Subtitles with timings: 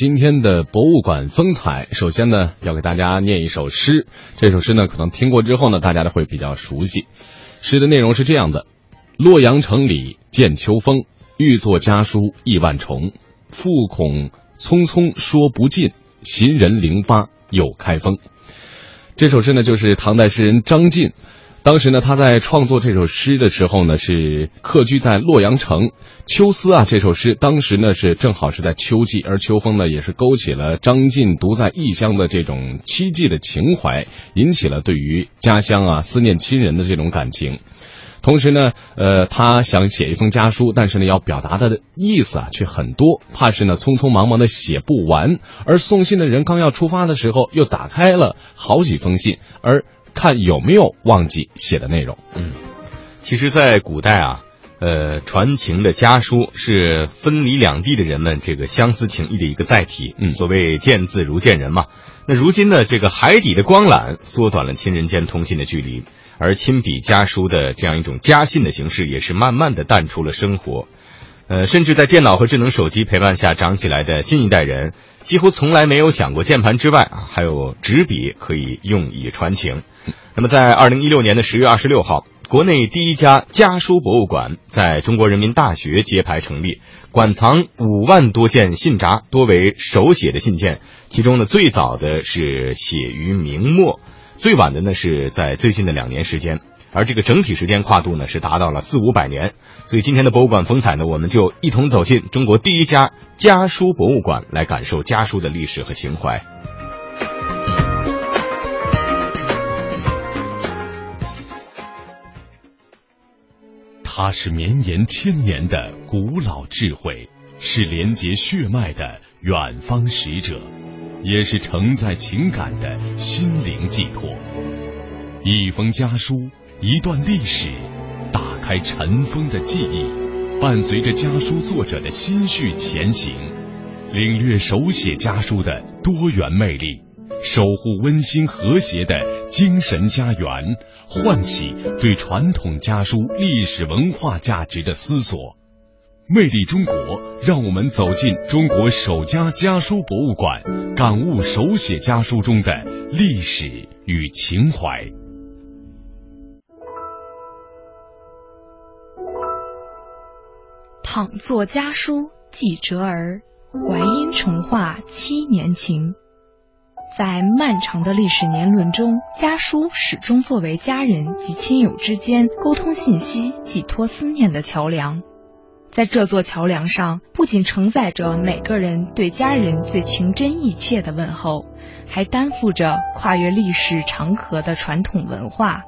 [0.00, 4.06] 今天的博物馆风采，首先呢要给大家念一首诗。
[4.38, 7.04] 这首诗呢可能听过之后呢，大家都会比较熟悉。
[7.60, 8.64] 诗的内容是这样的：
[9.18, 11.04] 洛阳城里见秋风，
[11.36, 13.12] 欲作家书意万重。
[13.50, 15.90] 复恐匆匆说不尽，
[16.22, 18.16] 行人灵发又开封。
[19.16, 21.12] 这首诗呢就是唐代诗人张晋。
[21.62, 25.88] 当时呢，他在创作这首诗的时候呢，是客居在洛阳城。
[26.24, 37.58] 《秋思》啊，这首诗当时呢是正好是在秋季，而秋风呢也是勾起了张晋独在异乡的这种凄寂的情怀，引起了对于家乡啊思念亲人的这种感情。
[38.22, 45.38] 同时呢，呃，他想写一封家书，但是呢，要表达的意思啊却很多，怕是呢匆匆忙忙的写不完。
[45.66, 49.84] 而送信的人刚要出发的时候，又打开了好几封信，而。
[50.14, 52.18] 看有没有忘记写的内容。
[52.34, 52.52] 嗯，
[53.20, 54.40] 其实，在古代啊，
[54.78, 60.14] 呃，传情的家书是分离两地的人们这个相思情谊的一个载体。
[60.18, 61.86] 嗯，所谓见字如见人嘛。
[62.26, 66.04] 那如今呢，这个海底的光缆缩短了亲人间通信的距离，
[66.38, 70.86] 而亲笔家书的这样一种家信的形式，也是慢慢的淡出了生活。
[71.48, 79.82] 呃，甚至在电脑和智能手机陪伴下长起来的新一代人，几乎从来没有想过键盘之外啊，还有纸笔可以用以传情。
[80.34, 90.80] 那么，在二零一六年的十月二十六号，国内第一家家书博物馆在中国人民大学揭牌成立，馆藏五万多件信札，多为手写的信件。
[91.08, 94.00] 其中呢，最早的是写于明末，
[94.36, 96.60] 最晚的呢是在最近的两年时间。
[96.92, 99.54] 而这个整体时间跨度呢，是达到了四五百年。
[99.84, 106.44] 所以今天的博物馆风采呢，我们就一同走进中国第一家家书博物馆，来感受家书的历史和情怀。
[114.22, 120.60] 它是绵延千年的古老智慧，是连接血脉的远方使者，
[121.24, 124.36] 也是承载情感的心灵寄托。
[125.42, 126.50] 一封家书。
[126.82, 127.70] 一段历史，
[128.30, 130.04] 打开尘封的记忆，
[130.60, 133.34] 伴随着家书作者的心绪前行，
[134.12, 137.00] 领略手写家书的多元魅力，
[137.42, 140.76] 守护温馨和谐的精神家园，
[141.08, 145.56] 唤起对传统家书历史文化价值的思索。
[146.28, 146.94] 魅力中国，
[147.42, 155.10] 让我们走进中国首家家书博物馆，感悟手写家书中的历史与情怀。
[161.02, 166.14] 倘作家书寄折儿，淮阴重画七年情。
[167.16, 175.22] 在漫长的历史年轮中，家书始终作为家人及亲友之间沟通信息、寄托思念的桥梁。
[175.90, 181.66] 在这座桥梁上，不仅承载着每个人对家人最情真意切的问候，
[182.06, 185.82] 还担负着跨越历史长河的传统文化。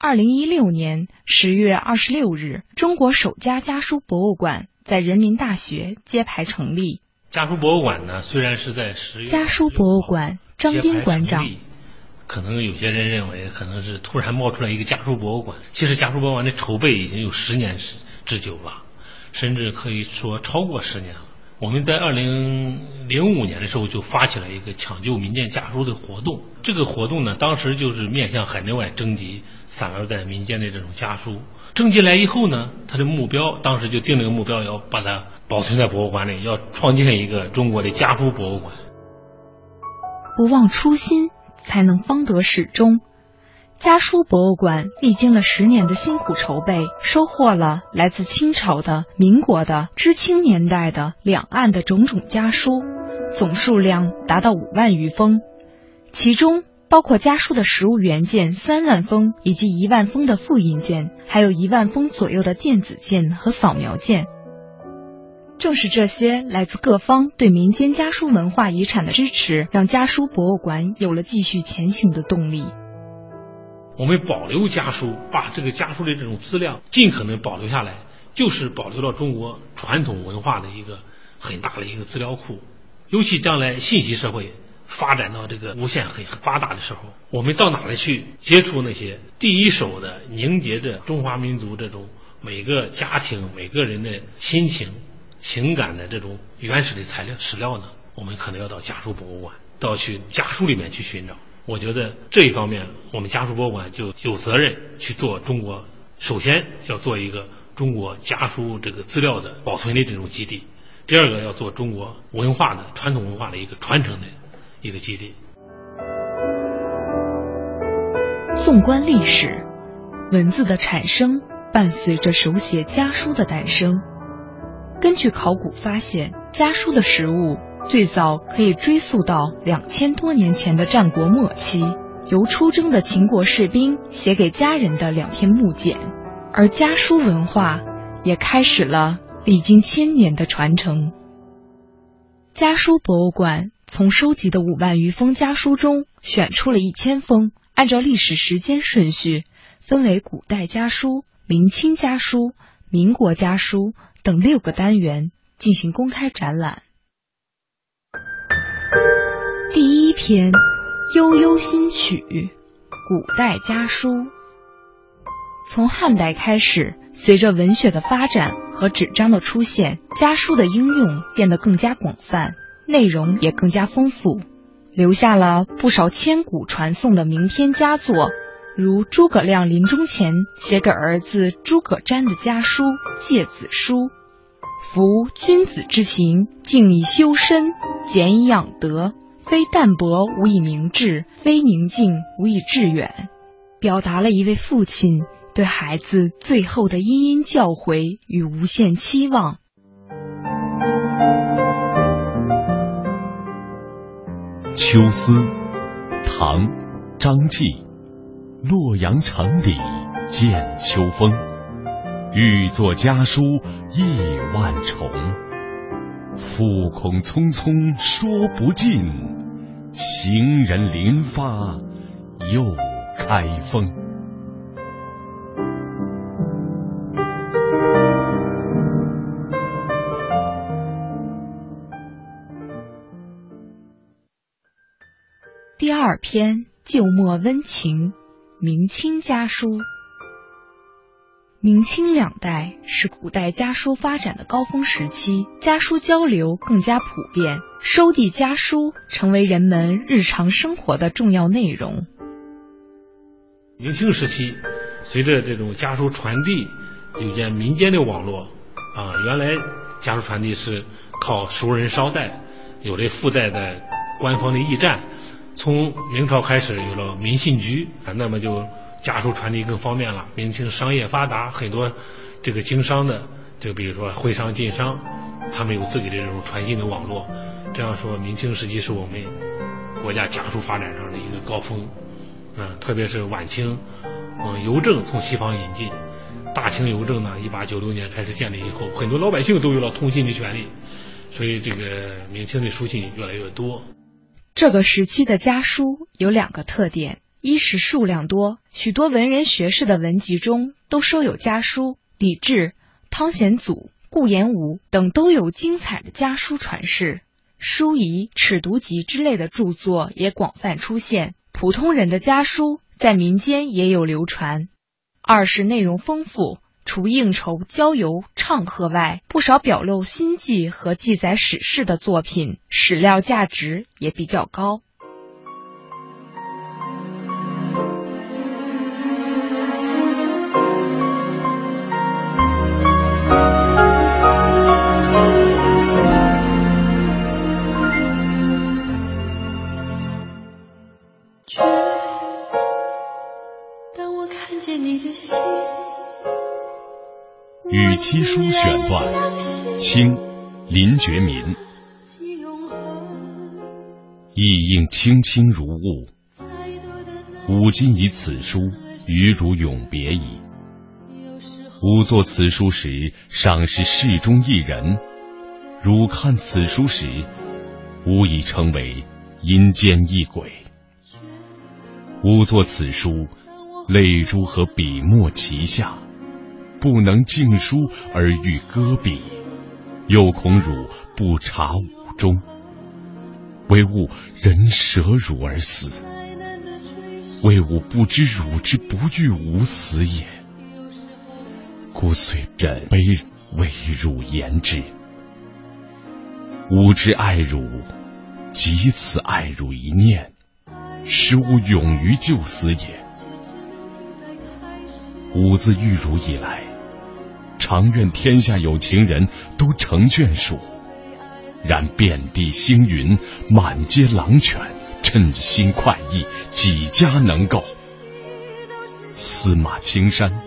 [0.00, 7.02] 二零一六年十月二十六日，中国首家家书博物馆在人民大学揭牌成立。
[7.32, 11.48] 家书博物馆呢，虽然是在十月家书博物馆张斌馆长，
[12.26, 17.94] 可能有些人认为可能是突然冒出来一个家书博物馆，其实家书博物馆的筹备已经有十年之
[18.26, 18.82] 之久了，
[19.32, 21.22] 甚至可以说超过十年了。
[21.58, 29.42] 我们在二零零五年的时候就发起了一个抢救民间家书的活动，这个活动呢，当时就是面向海内外征集。
[29.68, 31.40] 散落在民间的这种家书，
[31.74, 38.74] 征集来以后呢，他的目标当时就定了个目标，要把它保存在博物馆里，要创建一个中国的家书博物馆。
[40.36, 41.30] 不忘初心，
[41.62, 43.00] 才能方得始终。
[43.76, 52.70] 家书博物馆历经了十年的辛苦筹备，收获了来自清朝的、民国的、知青年代的、两岸的种种家书，
[53.30, 55.40] 总数量达到五万余封，
[56.12, 56.64] 其中。
[56.92, 64.26] 包括家书的实物原件三万封，以及一万封的复印件，还有一万封左右的电子件和扫描件。
[65.58, 72.62] 正是这些来自各方对民间家书文化遗产的支持，让家书博物馆有了继续前行的动力。
[73.98, 78.00] 我们保留家书，把这个家书的这种资料尽可能保留下来，
[78.34, 80.98] 就是保留了中国传统文化的一个
[81.38, 82.58] 很大的一个资料库。
[83.08, 84.52] 尤其将来信息社会。
[84.92, 87.00] 发展到这个无限很发达的时候，
[87.30, 92.08] 我们到哪里去接触那些第一手的凝结着中华民族这种
[92.40, 94.92] 每个家庭每个人的心情
[95.40, 97.84] 情感的这种原始的材料史料呢？
[98.14, 101.36] 我们可能要到家书博物馆，到去家书里面去寻找。
[101.64, 105.86] 我觉得这一方面，我们家书博物馆就有责任去做中国，
[106.18, 110.64] 首先要做一个中国家书这个资料的保存的这种基地。
[111.06, 114.26] 第二个要做中国文化的传统文化的一个传承的
[114.82, 115.34] 一个基地。
[118.56, 119.64] 纵观历史，
[120.30, 121.40] 文字的产生
[121.72, 124.00] 伴随着手写家书的诞生。
[125.00, 127.56] 根据考古发现，家书的实物
[127.88, 131.82] 最早可以追溯到两千多年前的战国末期，
[132.26, 135.98] 由出征的秦国士兵写给家人的两篇木简，
[136.52, 137.80] 而家书文化
[138.22, 141.12] 也开始了历经千年的传承。
[142.52, 147.52] 家书博物馆从收集的五万余封家书中选出了一千封。
[147.74, 149.44] 按照历史时间顺序，
[149.80, 152.54] 分为古代家书、明清家书、
[152.88, 153.92] 民国家书
[154.22, 156.80] 等六个单元进行公开展览。
[159.74, 160.52] 第一篇
[161.14, 164.08] 《悠悠新曲》，古代家书。
[165.70, 172.54] 从汉代开始，随着文学的发展和纸张的出现，家书的应用变得更加广泛，
[172.86, 174.40] 内容也更加丰富。
[174.92, 178.14] 留下了不少千古传颂的名篇佳作，
[178.76, 182.84] 如诸葛亮临终前写给儿子诸葛瞻的家书
[183.20, 183.94] 《诫子书》
[184.92, 187.72] ：“夫君子之行，静以修身，
[188.04, 193.28] 俭以养德，非淡泊无以明志，非宁静无以致远。”
[193.80, 195.22] 表达了一位父亲
[195.54, 199.54] 对孩子最后的殷殷教诲与无限期望。
[204.74, 205.32] 《秋思》
[206.24, 206.66] 唐·
[207.18, 207.84] 张继，
[208.62, 209.76] 洛阳城里
[210.26, 211.30] 见秋风，
[212.32, 213.42] 欲作家书
[213.90, 215.10] 意万重。
[216.36, 219.04] 复恐匆匆说不尽，
[219.92, 221.78] 行人临发
[222.50, 222.74] 又
[223.18, 224.01] 开封。
[236.12, 238.12] 二篇旧墨温情，
[238.60, 239.78] 明清家书。
[241.58, 252.06] 明清两代是古代家书发展的高峰时期，家书交流更加普遍，收递家书成为人们日常生活的重要内容。
[253.78, 254.54] 明清时期，
[255.04, 256.68] 随着这种家书传递，
[257.22, 258.48] 有件民间的网络
[258.94, 259.54] 啊，原来
[260.02, 260.84] 家书传递是
[261.22, 262.42] 靠熟人捎带，
[262.82, 263.80] 有的附带的
[264.20, 265.04] 官方的驿站。
[265.54, 268.66] 从明朝开始有了民信局啊，那么就
[269.02, 270.26] 家书传递更方便了。
[270.34, 271.92] 明清商业发达，很多
[272.42, 273.22] 这个经商的，
[273.60, 274.98] 就比如说徽商、晋商，
[275.52, 277.26] 他们有自己的这种传信的网络。
[277.74, 279.20] 这样说，明清时期是我们
[280.02, 281.88] 国家家书发展上的一个高峰。
[282.56, 283.78] 嗯，特别是晚清，
[284.44, 285.90] 嗯，邮政从西方引进，
[286.54, 290.66] 大清邮政呢，一八九六年开始建立以后，很多老百姓都有了通信的权利，
[291.30, 293.82] 所以这个明清的书信越来越多。
[294.54, 302.74] 这个时期的家书有两个特点：一是数量多，许多文人学士的文集中都收有家书；李治、
[303.10, 307.22] 汤显祖、顾炎武等都有精彩的家书传世，
[307.58, 311.34] 书仪、尺牍集之类的著作也广泛出现。
[311.52, 314.68] 普通人的家书在民间也有流传。
[315.22, 316.58] 二是内容丰富。
[316.84, 324.82] 除应酬、郊游、唱和外，不少表露心迹和记载史事的作品，史料价值也比较高。
[348.12, 350.18] 七书选段，清，
[350.68, 351.34] 林觉民。
[354.34, 356.08] 意应清清如雾，
[357.48, 358.58] 吾今以此书
[359.08, 360.42] 与汝永别矣。
[361.80, 364.98] 吾作此书时，尚是世中一人；
[365.82, 367.08] 汝看此书时，
[368.06, 369.06] 吾已成为
[369.40, 370.52] 阴间一鬼。
[372.22, 373.26] 吾作此书，
[373.88, 375.94] 泪珠和笔墨齐下。
[376.82, 379.20] 不能静书而欲搁笔，
[380.08, 382.42] 又恐汝不察吾中，
[383.68, 384.10] 唯吾
[384.42, 386.04] 人舍汝而死，
[387.44, 390.26] 为吾不知汝之不欲吾死也，
[391.92, 392.98] 故遂枕悲
[393.56, 393.70] 为
[394.02, 394.82] 汝言之。
[396.68, 397.62] 吾之爱汝，
[398.52, 400.32] 即此爱汝一念，
[401.04, 403.04] 使吾勇于就死也。
[405.36, 406.71] 吾自遇汝以来。
[407.72, 410.58] 常愿天下有情人都成眷属，
[411.64, 414.60] 然遍地星云，满街狼犬，
[415.02, 417.64] 称心快意，几家能够？
[419.12, 420.42] 司马青山，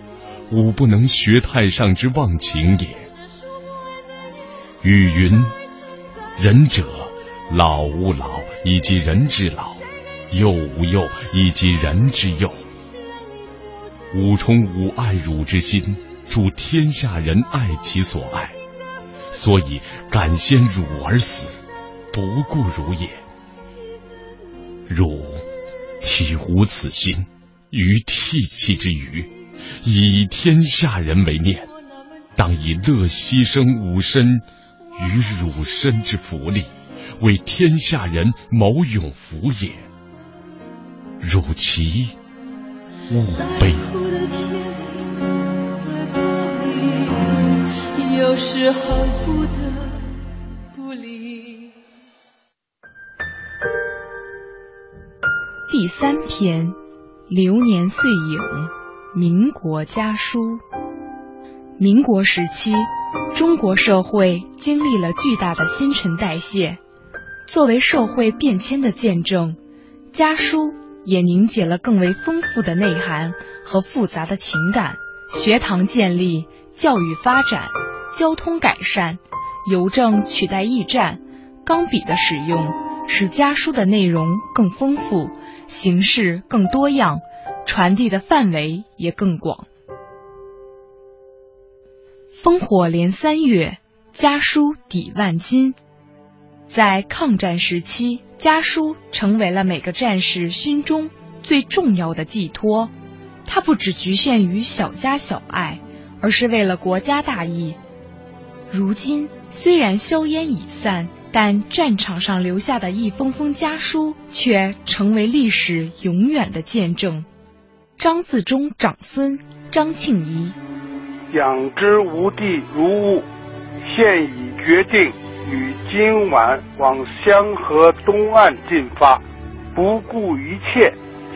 [0.52, 2.86] 吾不能学太上之忘情也。
[4.82, 5.44] 语云：
[6.38, 6.86] 仁者，
[7.50, 9.72] 老吾老以及人之老，
[10.30, 12.52] 幼吾幼以及人之幼。
[14.14, 15.96] 吾充吾爱汝之心，
[16.28, 18.50] 助天下人爱其所爱。
[19.32, 19.80] 所以
[20.10, 21.68] 敢先汝而死，
[22.12, 23.10] 不顾汝也。
[24.88, 25.24] 汝
[26.00, 27.26] 体无此心，
[27.70, 29.28] 于涕泣之余，
[29.84, 31.68] 以天下人为念，
[32.34, 34.40] 当以乐牺牲吾身
[35.00, 36.64] 与汝身之福利，
[37.20, 39.72] 为天下人谋永福也。
[41.20, 42.08] 汝其
[43.10, 43.24] 勿
[43.60, 44.45] 悲。
[48.18, 49.52] 有时候不得
[50.74, 51.70] 不离。
[55.70, 56.72] 第三篇：
[57.28, 58.40] 流年岁影，
[59.14, 60.40] 民国家书。
[61.78, 62.72] 民国时期，
[63.34, 66.78] 中国社会经历了巨大的新陈代谢，
[67.46, 69.56] 作为社会变迁的见证，
[70.12, 70.72] 家书
[71.04, 74.96] 也凝结了更为丰富的内涵和复杂的情感。
[75.28, 76.46] 学堂建立，
[76.76, 77.68] 教育发展。
[78.16, 79.18] 交通改善，
[79.70, 81.20] 邮政取代驿站，
[81.66, 82.72] 钢笔的使用
[83.06, 85.28] 使家书的内容更丰富，
[85.66, 87.18] 形式更多样，
[87.66, 89.66] 传递的范围也更广。
[92.42, 93.76] 烽火连三月，
[94.12, 95.74] 家书抵万金。
[96.68, 101.10] 在抗战时期，家书成为了每个战士心中
[101.42, 102.88] 最重要的寄托，
[103.44, 105.80] 它不只局限于小家小爱，
[106.22, 107.76] 而是为了国家大义。
[108.76, 117.24] 如今虽然硝烟已散，但战场上留下的一封封家书却成为历史永远的见证。
[117.96, 119.38] 张自忠长孙
[119.70, 120.52] 张庆仪，
[121.32, 123.22] 养之无地如物，
[123.96, 125.10] 现已决定
[125.50, 129.18] 于今晚往香河东岸进发，
[129.74, 130.92] 不顾一切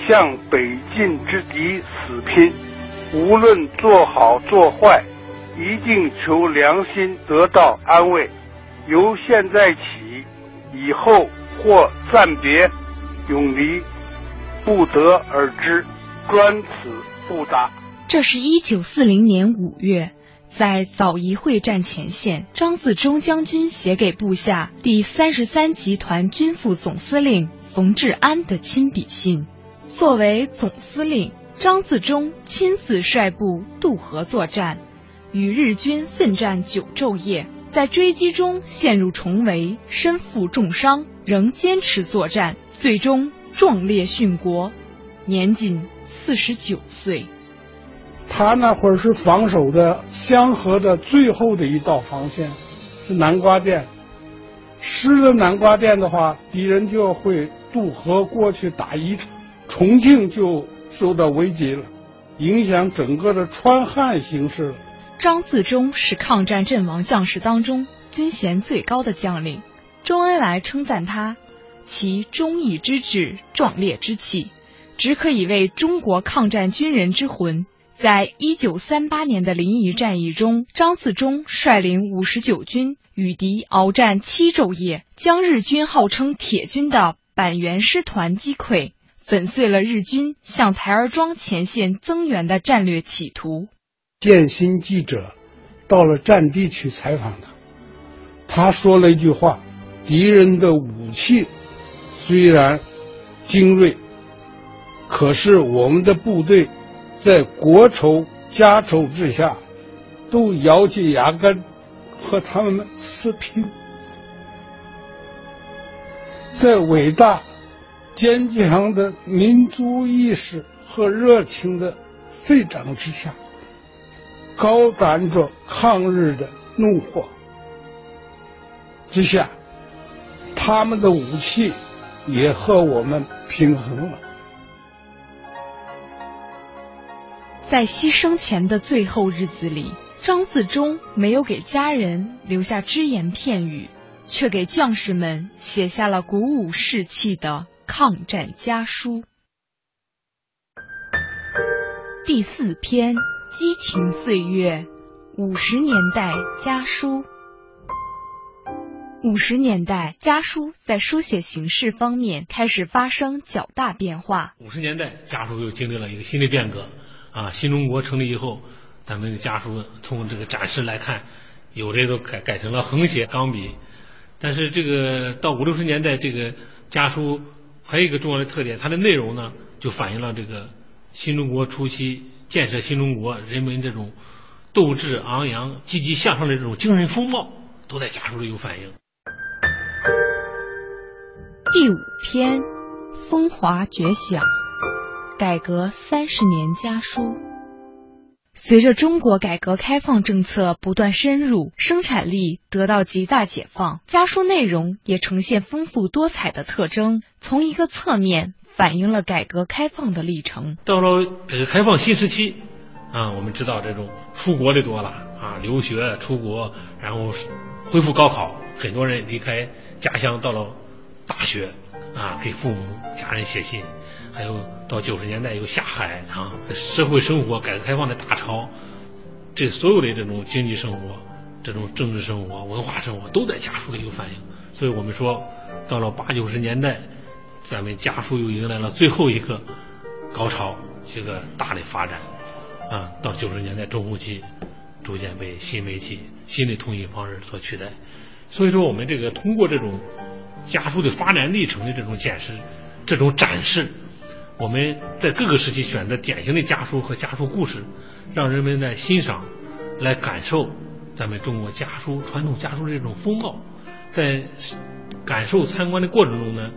[0.06, 2.52] 向北进之敌死拼，
[3.14, 5.02] 无论做好做坏。
[5.56, 8.30] 一定求良心得到安慰。
[8.88, 10.24] 由现在起，
[10.74, 11.28] 以后
[11.58, 12.70] 或暂别，
[13.28, 13.82] 永离，
[14.64, 15.84] 不得而知。
[16.28, 16.68] 专此
[17.28, 17.70] 不答。
[18.06, 20.12] 这是一九四零年五月，
[20.48, 29.46] 在枣宜会战前线，张自忠将军写给部下第三十三集团军副总司令冯治安的亲笔信。
[29.88, 34.78] 作为总司令，张自忠亲自率部渡河作战。
[35.32, 44.72] 与日军奋战九昼夜，在追击中陷入重围，身负重伤，仍坚持作战，最终壮烈殉国，
[45.26, 47.26] 年仅四十九岁。
[48.28, 52.48] 他那会儿是防守的香河的最后的一道防线，
[53.06, 53.86] 是南瓜店。
[54.80, 59.28] 失了南瓜店的话，敌人就会渡河过去打宜昌，
[59.68, 61.84] 重庆就受到危机了，
[62.38, 64.74] 影响整个的川汉形势了。
[65.20, 69.60] 张自忠是抗战阵亡将士当中军衔最高的将领，
[70.02, 71.36] 周恩来称赞他，
[71.84, 74.50] 其忠义之志、壮烈之气，
[74.96, 77.66] 只可以为中国抗战军人之魂。
[77.92, 93.68] 在一九三八年的临沂战役中，张自忠率领五十九军与敌鏖战七昼夜，将日军号称铁军的板垣师团击溃，粉碎了日军向台儿庄前线增援的战略企图。
[94.20, 95.32] 建新记者
[95.88, 97.48] 到了战地去采访他，
[98.46, 99.58] 他说了一句话
[100.04, 101.46] ：“敌人的武器
[102.18, 102.78] 虽然
[103.46, 103.96] 精锐，
[105.08, 106.68] 可是我们的部队
[107.24, 109.56] 在国仇家仇之下，
[110.30, 111.64] 都咬紧牙根
[112.20, 113.64] 和他们死拼，
[116.52, 117.40] 在伟大
[118.14, 121.96] 坚强的民族意识和热情的
[122.42, 123.34] 沸涨之下。”
[124.60, 127.26] 高胆着抗日的怒火
[129.10, 129.48] 之下，
[130.54, 131.72] 他们的武器
[132.26, 134.18] 也和我们平衡了。
[137.70, 143.88] 在牺牲前的最后日子里，张自忠没有给家人留下只言片语，
[144.26, 149.24] 却给将士们写下了鼓舞士气的抗战家书。
[152.26, 153.14] 第四篇。
[153.52, 154.86] 激情岁月，
[155.36, 157.24] 五十年代家书。
[159.24, 164.54] 五十年代，家书在书写形式方面开始发生较大变化。
[164.60, 166.88] 五十年代，家书又经历了一个新的变革。
[167.32, 168.60] 啊，新中国成立以后，
[169.02, 171.24] 咱们的家书从这个展示来看，
[171.74, 173.74] 有的都改改成了横写钢笔。
[174.38, 176.54] 但是这个到五六十年代，这个
[176.88, 177.40] 家书
[177.82, 180.70] 还有一个重要的特点，它的内容呢，就反映了这个
[181.12, 184.12] 新中国初期建设新中国人们这种
[184.72, 187.52] 斗志昂扬、积极向上的这种精神风貌，
[187.88, 188.92] 都在家书里有反映。
[191.72, 192.60] 第五篇，
[193.14, 194.42] 风华绝响，
[195.38, 197.49] 改革三十年家书。
[198.54, 210.76] 随着中国改革开放政策不断深入，生产力得到极大解放，家书内容也呈现丰富多彩的特征，从一个侧面反映了改革开放的历程。
[210.84, 212.56] 到了改革开放新时期，
[213.12, 215.08] 啊，我们知道这种出国的多了
[215.40, 217.32] 啊，留学出国，然后
[217.92, 219.68] 恢复高考，很多人离开
[220.00, 220.76] 家乡到了。
[221.26, 221.72] 大学
[222.16, 222.82] 啊，给父母
[223.16, 223.84] 家人写信，
[224.32, 228.68] 还有到九十年代又下海啊，社会生活改革开放的大潮，
[229.54, 231.20] 这所有的这种经济生活、
[231.62, 234.36] 这种政治生活、文化生活都在家书里有反映。
[234.72, 235.42] 所以我们说，
[235.88, 237.00] 到了八九十年代，
[237.64, 239.60] 咱们家书又迎来了最后一个
[240.32, 240.76] 高潮，
[241.14, 242.20] 一个大的发展
[242.90, 243.12] 啊。
[243.22, 244.42] 到九十年代中后期，
[245.04, 247.86] 逐渐被新媒体、新的通信方式所取代。
[248.48, 250.00] 所以说，我们这个通过这种。
[250.66, 252.52] 家书的发展历程的这种解释、
[253.06, 253.90] 这种展示，
[254.60, 257.82] 我们在各个时期选择典型的家书和家书故事，
[258.34, 259.46] 让人们来欣赏、
[260.00, 260.68] 来感受
[261.14, 263.58] 咱们中国家书传统家书的这种风貌。
[264.12, 264.42] 在
[265.24, 266.70] 感受参观的过程中呢，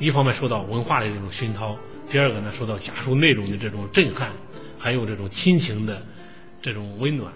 [0.00, 1.78] 一方面受到文化的这种熏陶，
[2.10, 4.32] 第二个呢受到家书内容的这种震撼，
[4.78, 6.02] 还有这种亲情的
[6.60, 7.32] 这种温暖。